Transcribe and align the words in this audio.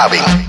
clubbing. 0.00 0.39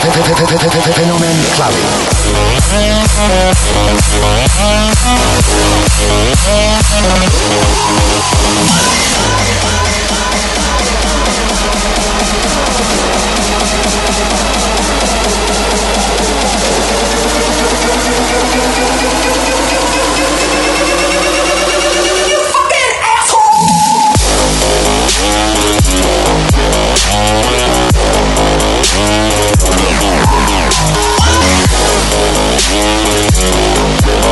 Fenomen 0.00 1.36
Clubbing. 1.54 1.84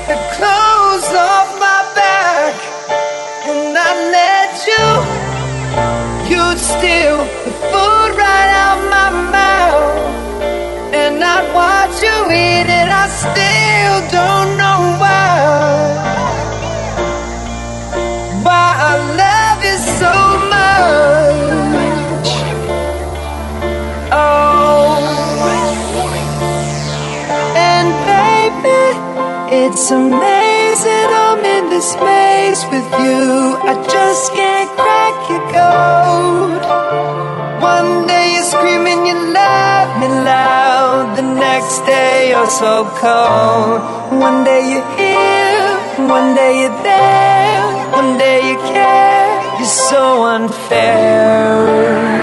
Take 0.00 0.16
the 0.16 0.22
clothes 0.36 1.12
off 1.12 1.48
my 1.58 1.82
back 1.94 2.54
and 3.48 3.76
I 3.76 3.92
let 4.16 4.52
you. 4.70 4.86
You'd 6.30 6.58
steal 6.58 7.18
the 7.44 7.52
food 7.70 8.10
right 8.16 8.50
out 8.64 8.80
my 8.96 9.10
mouth, 9.36 10.42
and 10.94 11.22
I'd 11.22 11.52
watch 11.52 12.02
you 12.02 12.16
eat 12.30 12.68
it. 12.80 12.88
I 12.88 13.08
still 13.08 14.00
don't 14.10 14.39
it's 29.90 29.98
amazing 29.98 31.08
I'm 31.18 31.44
in 31.44 31.68
this 31.68 31.96
maze 31.96 32.62
with 32.70 32.90
you. 33.02 33.58
I 33.70 33.74
just 33.90 34.32
can't 34.32 34.70
crack 34.78 35.16
your 35.30 35.42
code. 35.50 36.62
One 37.60 38.06
day 38.06 38.34
you're 38.34 38.50
screaming 38.54 39.06
you 39.06 39.18
love 39.34 39.90
me 40.00 40.06
loud, 40.06 41.16
the 41.16 41.22
next 41.22 41.80
day 41.86 42.30
you're 42.30 42.46
so 42.46 42.86
cold. 43.02 43.80
One 44.20 44.44
day 44.44 44.62
you're 44.70 44.90
here, 44.94 46.06
one 46.06 46.36
day 46.36 46.60
you're 46.60 46.82
there, 46.84 47.90
one 47.90 48.16
day 48.16 48.48
you 48.48 48.58
care. 48.70 49.58
You're 49.58 49.76
so 49.90 50.22
unfair. 50.22 52.19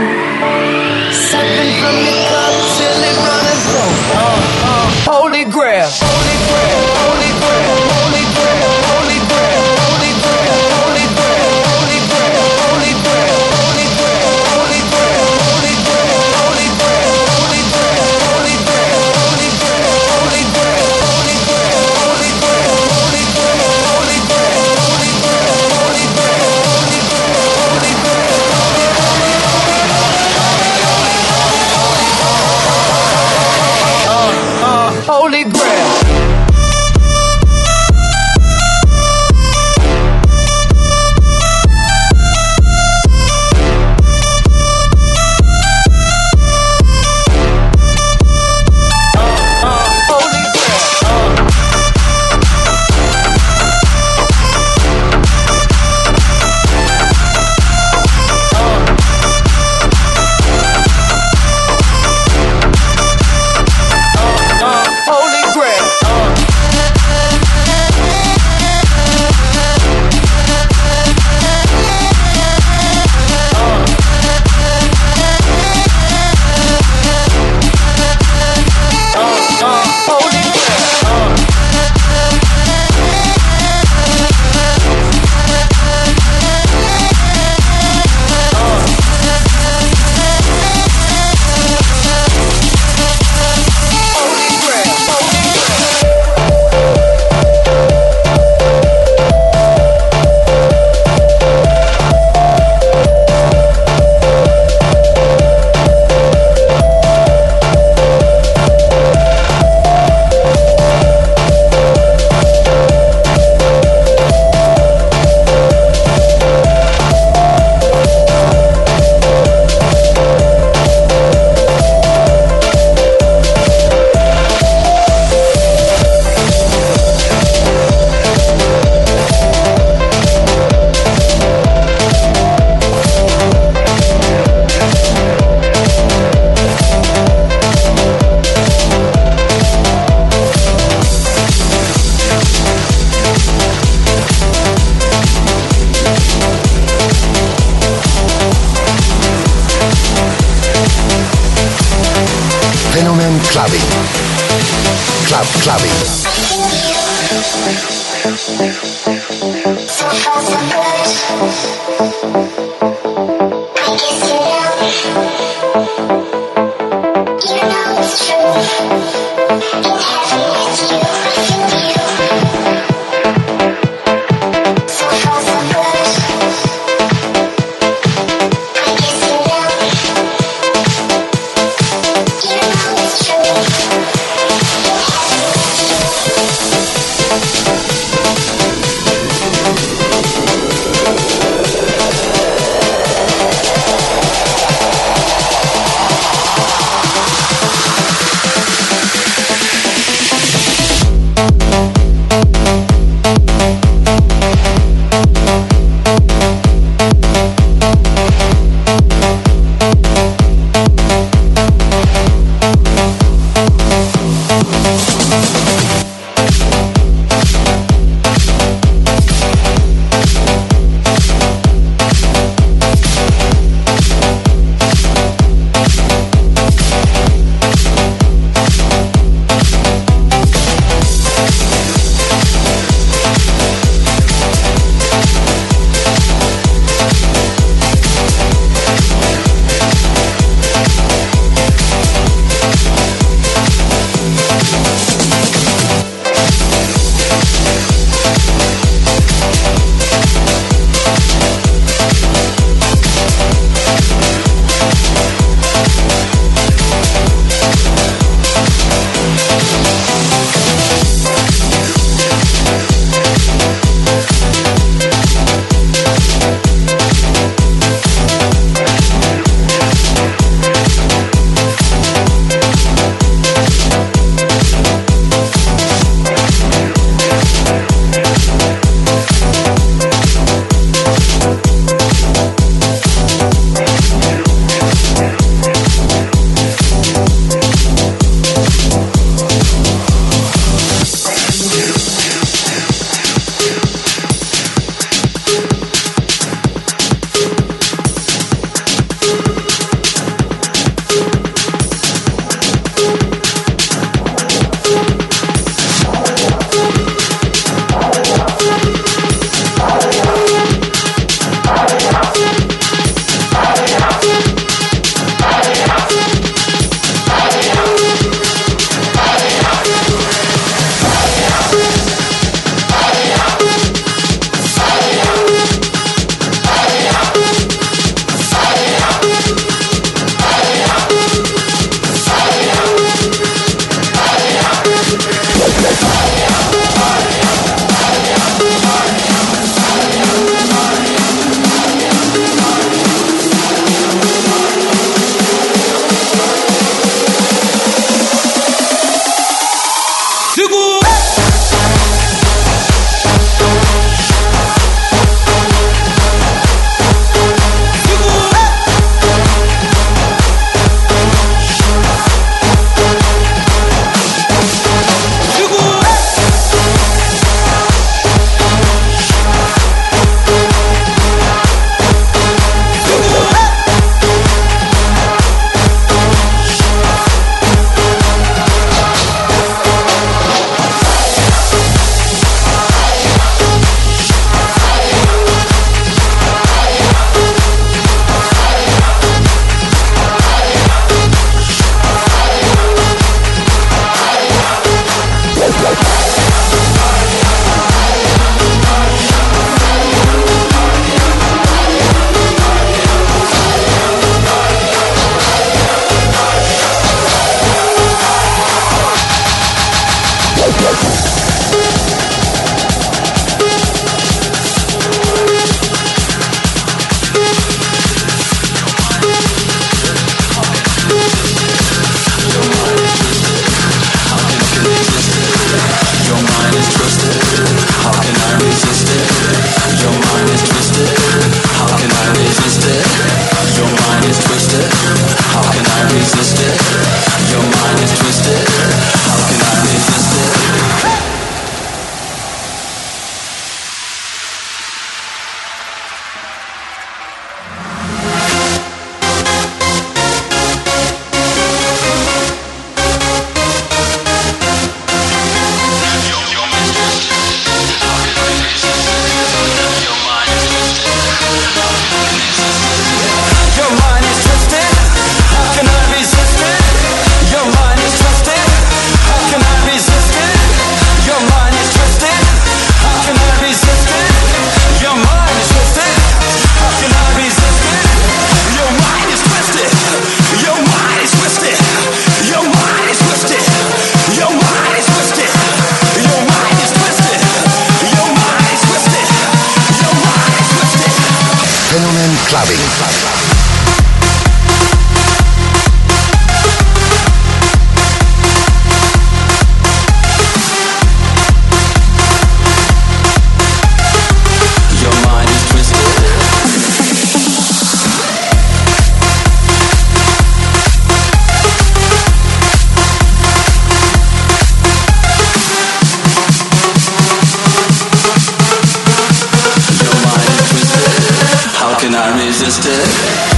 Can 522.60 523.57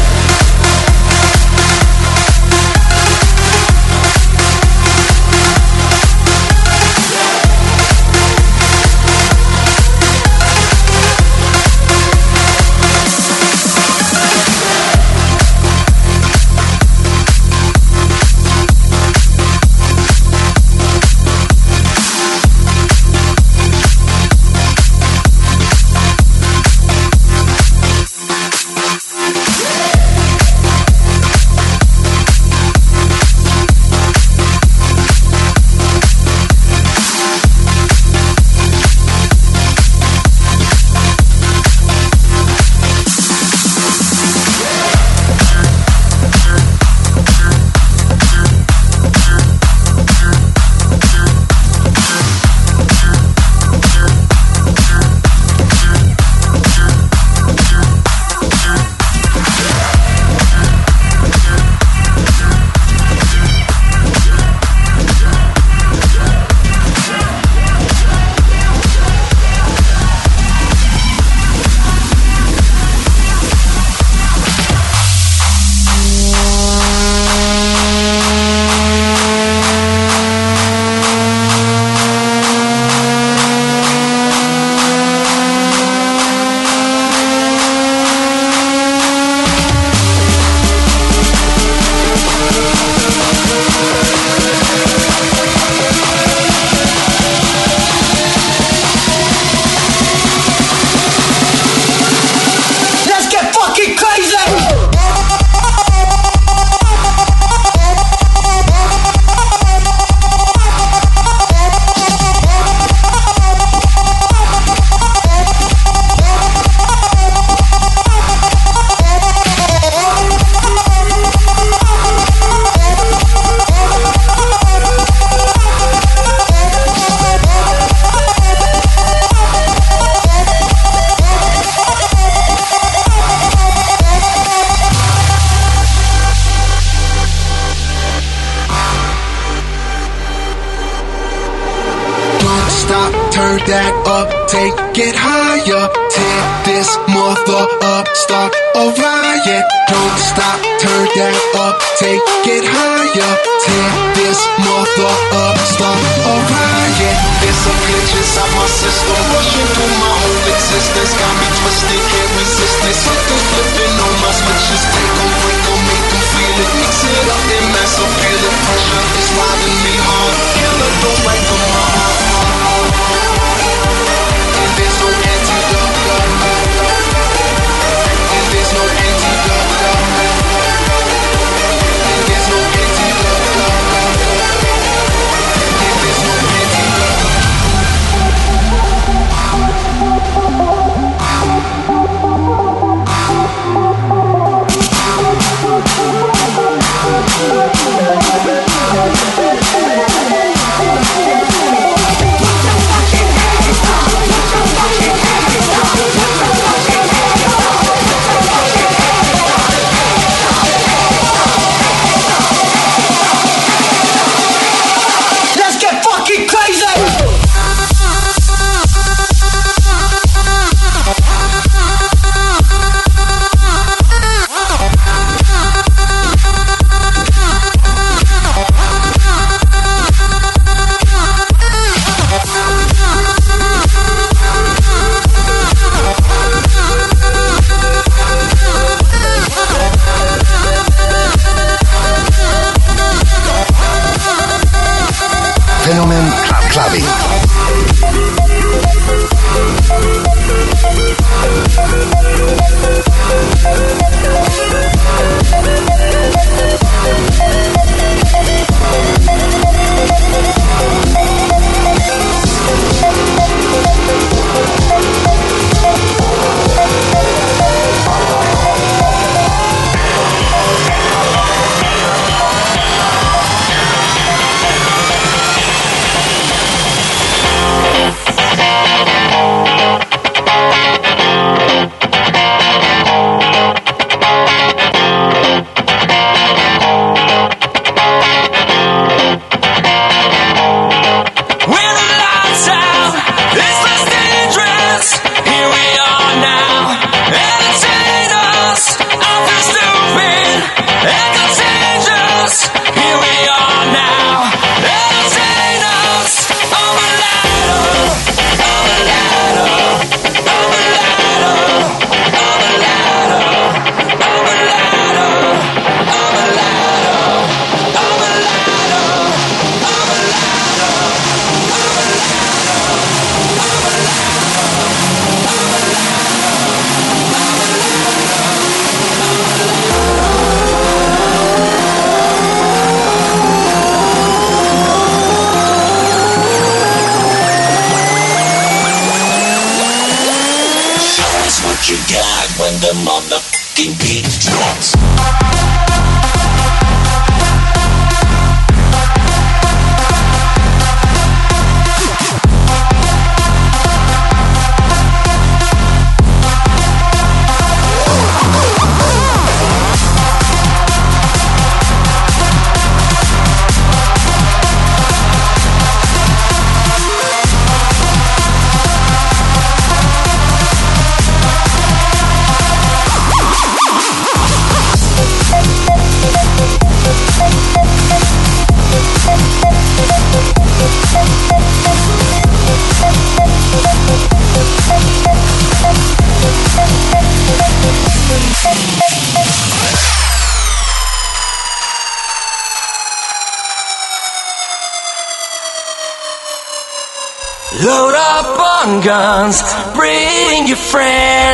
the 342.82 342.94
morning. 342.94 343.19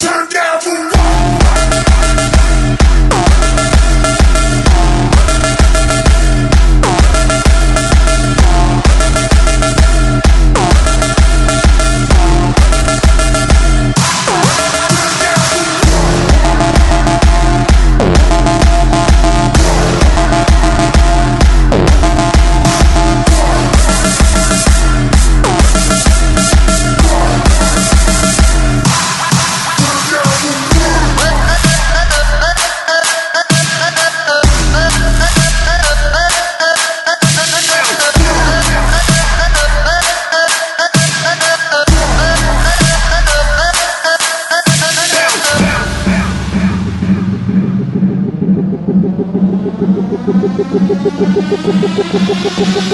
Turn 0.00 0.28
down 0.30 0.60
for 0.60 1.93
Thank 51.16 51.36
you. 52.92 52.93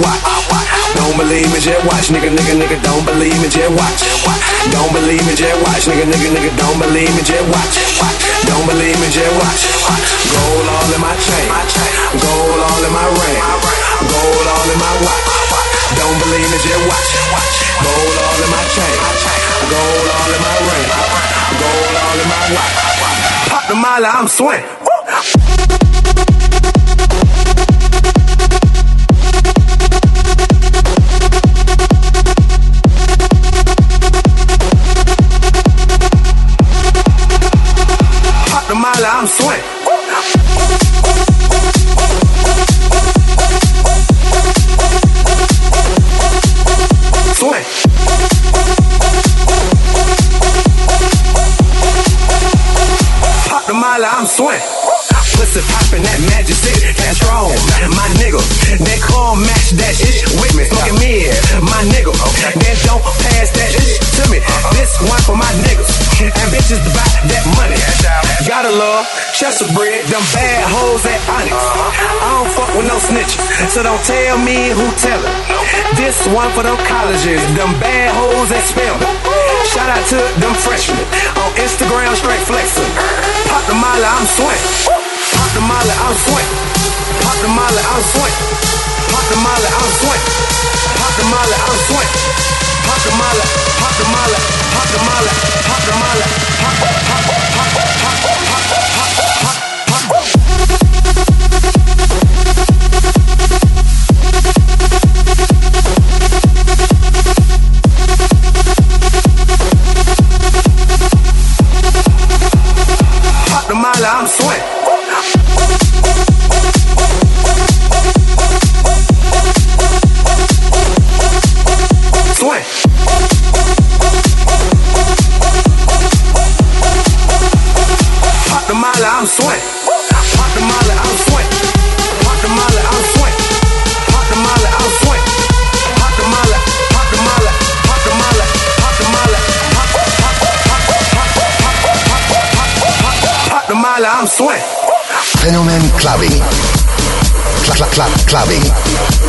Watch. 0.00 0.22
Don't 0.96 1.16
believe 1.16 1.48
me, 1.52 1.58
just 1.60 1.84
watch, 1.84 2.08
nigga, 2.08 2.30
nigga, 2.32 2.54
nigga. 2.56 2.76
Don't 2.84 3.04
believe 3.04 3.36
me, 3.42 3.48
just 3.48 3.72
watch. 3.76 4.00
Don't 4.72 4.92
believe 4.92 5.24
me, 5.26 5.34
just 5.34 5.58
watch, 5.64 5.84
nigga, 5.88 6.06
nigga, 6.08 6.28
nigga. 6.32 6.50
Don't 6.56 6.78
believe 6.78 7.12
me, 7.12 7.22
just 7.24 7.44
watch. 7.52 7.76
Don't 8.48 8.64
believe 8.64 8.96
me, 9.00 9.08
just 9.12 9.32
watch. 9.40 9.62
Gold 10.32 10.68
all 10.68 10.94
in 10.94 11.00
my 11.00 11.12
chain, 11.20 11.48
gold 12.20 12.60
all 12.60 12.82
in 12.84 12.92
my 12.92 13.06
ring, 13.20 13.36
gold 14.08 14.46
all 14.48 14.68
in 14.72 14.78
my 14.78 14.94
watch. 15.04 15.24
Don't 15.98 16.18
believe 16.24 16.48
me, 16.48 16.58
just 16.62 16.82
watch. 16.88 17.08
Gold 17.82 18.16
all 18.22 18.38
in 18.40 18.50
my 18.50 18.64
chain. 18.72 18.94
Gold 19.72 20.08
all 20.08 20.30
in 20.32 20.40
my 20.40 20.56
ring. 20.68 20.86
Gold 21.60 21.96
all 21.96 22.18
in 22.22 22.28
my 22.28 22.44
watch. 22.56 22.74
Pop 23.50 23.64
the 23.68 23.74
mile, 23.74 24.06
I'm 24.06 24.28
swing. 24.28 25.61
I'm. 39.22 39.28
Swing. 39.28 39.62
Pop 53.46 53.66
the 53.66 53.74
mile, 53.74 54.04
I'm 54.04 54.26
swing. 54.26 54.58
Pussy 55.38 55.60
poppin' 55.70 56.02
that 56.02 56.18
magic 56.34 56.56
stick, 56.56 56.96
that's 56.96 57.18
strong. 57.18 57.54
My 57.94 58.08
nigga, 58.18 58.42
they 58.82 58.98
call 58.98 59.36
match 59.36 59.70
that 59.78 59.94
shit 59.94 60.26
with 60.42 60.56
me. 60.56 60.64
Smoking 60.64 60.98
mid, 60.98 61.30
my 61.62 61.84
nigga. 61.94 62.10
Then 62.58 62.76
don't 62.86 63.02
pass 63.02 63.50
that 63.54 63.70
shit 63.70 63.82
me. 63.86 63.91
This 64.82 64.98
one 64.98 65.22
for 65.22 65.38
my 65.38 65.46
niggas. 65.62 65.94
And 66.18 66.48
bitches 66.50 66.82
buy 66.90 67.06
that 67.30 67.44
money. 67.54 67.78
Gotta 68.50 68.74
love 68.74 69.06
Chester 69.30 69.70
bread, 69.78 70.02
them 70.10 70.26
bad 70.34 70.66
hoes 70.74 71.06
at 71.06 71.22
Onyx. 71.38 71.54
I 71.54 72.26
don't 72.34 72.50
fuck 72.50 72.66
with 72.74 72.90
no 72.90 72.98
snitches, 72.98 73.46
so 73.70 73.86
don't 73.86 74.02
tell 74.02 74.42
me 74.42 74.74
who 74.74 74.82
tell 74.98 75.22
it. 75.22 75.34
This 75.94 76.18
one 76.34 76.50
for 76.58 76.66
them 76.66 76.74
colleges, 76.90 77.38
them 77.54 77.70
bad 77.78 78.10
hoes 78.10 78.50
that 78.50 78.66
spell 78.66 78.98
it. 78.98 79.06
Shout 79.70 79.86
out 79.86 80.02
to 80.10 80.18
them 80.42 80.54
freshmen 80.58 80.98
on 81.38 81.54
Instagram, 81.62 82.10
straight 82.18 82.42
flexing. 82.42 82.90
Pop 83.54 83.62
the 83.70 83.78
molly, 83.78 84.02
I'm 84.02 84.26
swing. 84.34 84.62
Pop 85.30 85.50
the 85.54 85.62
molly, 85.62 85.94
I'm 85.94 86.16
swing. 86.26 86.50
Pop 87.22 87.38
the 87.38 87.50
molly, 87.54 87.82
I'm 87.86 88.02
swing. 88.18 88.91
Pop 89.12 89.24
the 89.28 89.36
molly, 89.36 89.68
I'm 89.68 89.90
swing. 90.00 90.22
Pop 90.96 91.12
the 91.20 91.24
molly, 91.28 91.56
I'm 91.68 91.78
swing. 91.84 92.10
Pop 92.88 92.98
the 93.04 93.12
molly, 93.12 93.44
pop 93.78 93.92
the 94.00 94.06
molly, 94.08 94.38
pop 94.72 94.88
the 94.88 94.98
molly, 95.04 95.32
pop 95.68 95.82
the 95.84 95.94
molly, 96.00 96.26
pop, 96.58 96.76
pop, 96.80 96.96
pop, 97.06 97.22
pop, 97.52 97.68
pop, 97.68 97.92
pop, 97.92 98.16
pop, 98.48 99.10
pop, 99.20 99.56
pop. 99.60 99.71
Clapping, 146.02 146.42
clap, 147.62 147.92
clap, 147.92 148.10
clapping. 148.26 149.21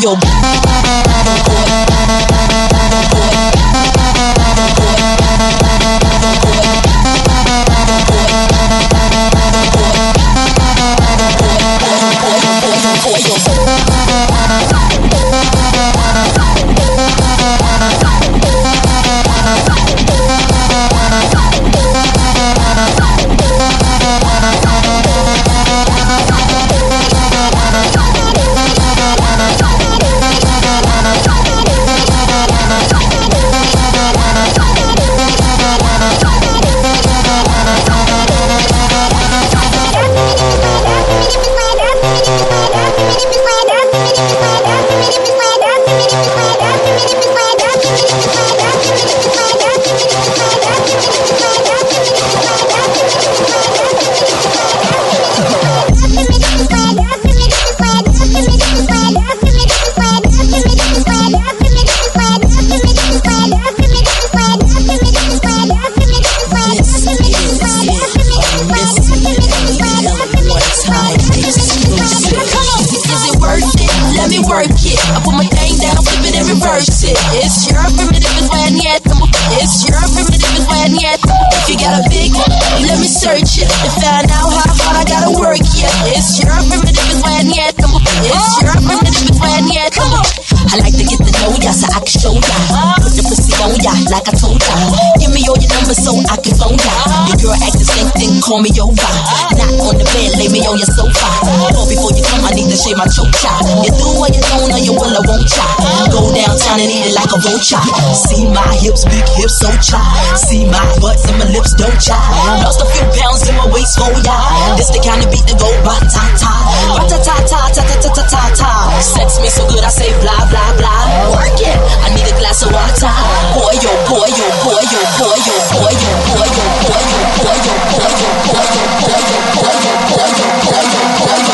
your 0.00 0.37
before 101.88 102.12
you 102.12 102.22
jump, 102.22 102.44
I 102.44 102.52
need 102.54 102.68
to 102.70 102.76
shave 102.76 102.96
my 102.96 103.06
choke 103.06 103.32
chop. 103.40 103.64
You 103.84 103.90
do 103.96 104.06
what 104.20 104.34
you 104.34 104.42
don't, 104.42 104.72
or 104.72 104.78
you 104.78 104.92
will, 104.92 105.16
I 105.16 105.20
won't 105.24 105.48
chop. 105.48 105.77
Go 106.28 106.36
downtown 106.36 106.76
and 106.76 106.92
eat 106.92 107.08
it 107.08 107.16
like 107.16 107.32
a 107.32 107.40
vulture. 107.40 107.80
See 108.12 108.44
my 108.52 108.60
hips, 108.84 109.08
big 109.08 109.24
hips, 109.40 109.64
so 109.64 109.72
chai. 109.80 110.04
See 110.36 110.68
my 110.68 110.84
butts 111.00 111.24
and 111.24 111.40
my 111.40 111.48
lips, 111.48 111.72
don't 111.72 111.96
chai. 111.96 112.20
Lost 112.60 112.84
a 112.84 112.86
few 112.92 113.08
pounds 113.16 113.48
in 113.48 113.56
my 113.56 113.64
waist, 113.72 113.96
oh 113.96 114.12
yeah. 114.20 114.76
This 114.76 114.92
the 114.92 115.00
kind 115.00 115.24
of 115.24 115.32
beat 115.32 115.48
that 115.48 115.56
go 115.56 115.72
ba 115.80 115.96
ta 116.04 116.24
ta, 116.36 116.52
ba 116.92 117.08
ta 117.08 117.16
ta 117.24 117.32
ta 117.48 117.72
ta 117.72 117.80
ta 117.80 117.96
ta 117.96 118.10
ta 118.12 118.22
ta 118.28 118.42
ta. 118.52 118.70
Sex 119.00 119.40
me 119.40 119.48
so 119.48 119.64
good, 119.72 119.80
I 119.80 119.88
say 119.88 120.12
blah 120.20 120.44
blah 120.52 120.68
blah. 120.76 121.32
Work 121.32 121.64
it. 121.64 121.78
I 122.04 122.12
need 122.12 122.28
a 122.28 122.34
glass 122.36 122.60
of 122.60 122.76
water. 122.76 123.08
Boy 123.56 123.72
yo, 123.80 123.92
boy 124.12 124.28
yo, 124.28 124.46
boy 124.68 124.84
yo, 124.84 125.00
boy 125.16 125.38
yo, 125.48 125.56
boy 125.80 125.96
yo, 125.96 126.12
boy 126.28 126.44
yo, 126.44 126.68
boy 126.84 127.08
yo, 127.08 127.24
boy 127.40 127.56
yo, 127.56 127.72
boy 127.88 128.04
yo, 128.04 128.28
boy 128.28 128.28
yo, 128.28 128.52
boy 128.52 128.68
yo, 128.68 128.92
boy 129.08 129.76
yo, 129.80 129.92
boy 130.12 130.28
yo, 130.36 130.44
boy 130.68 130.84
yo, 130.84 131.00
boy 131.24 131.40
yo. 131.40 131.47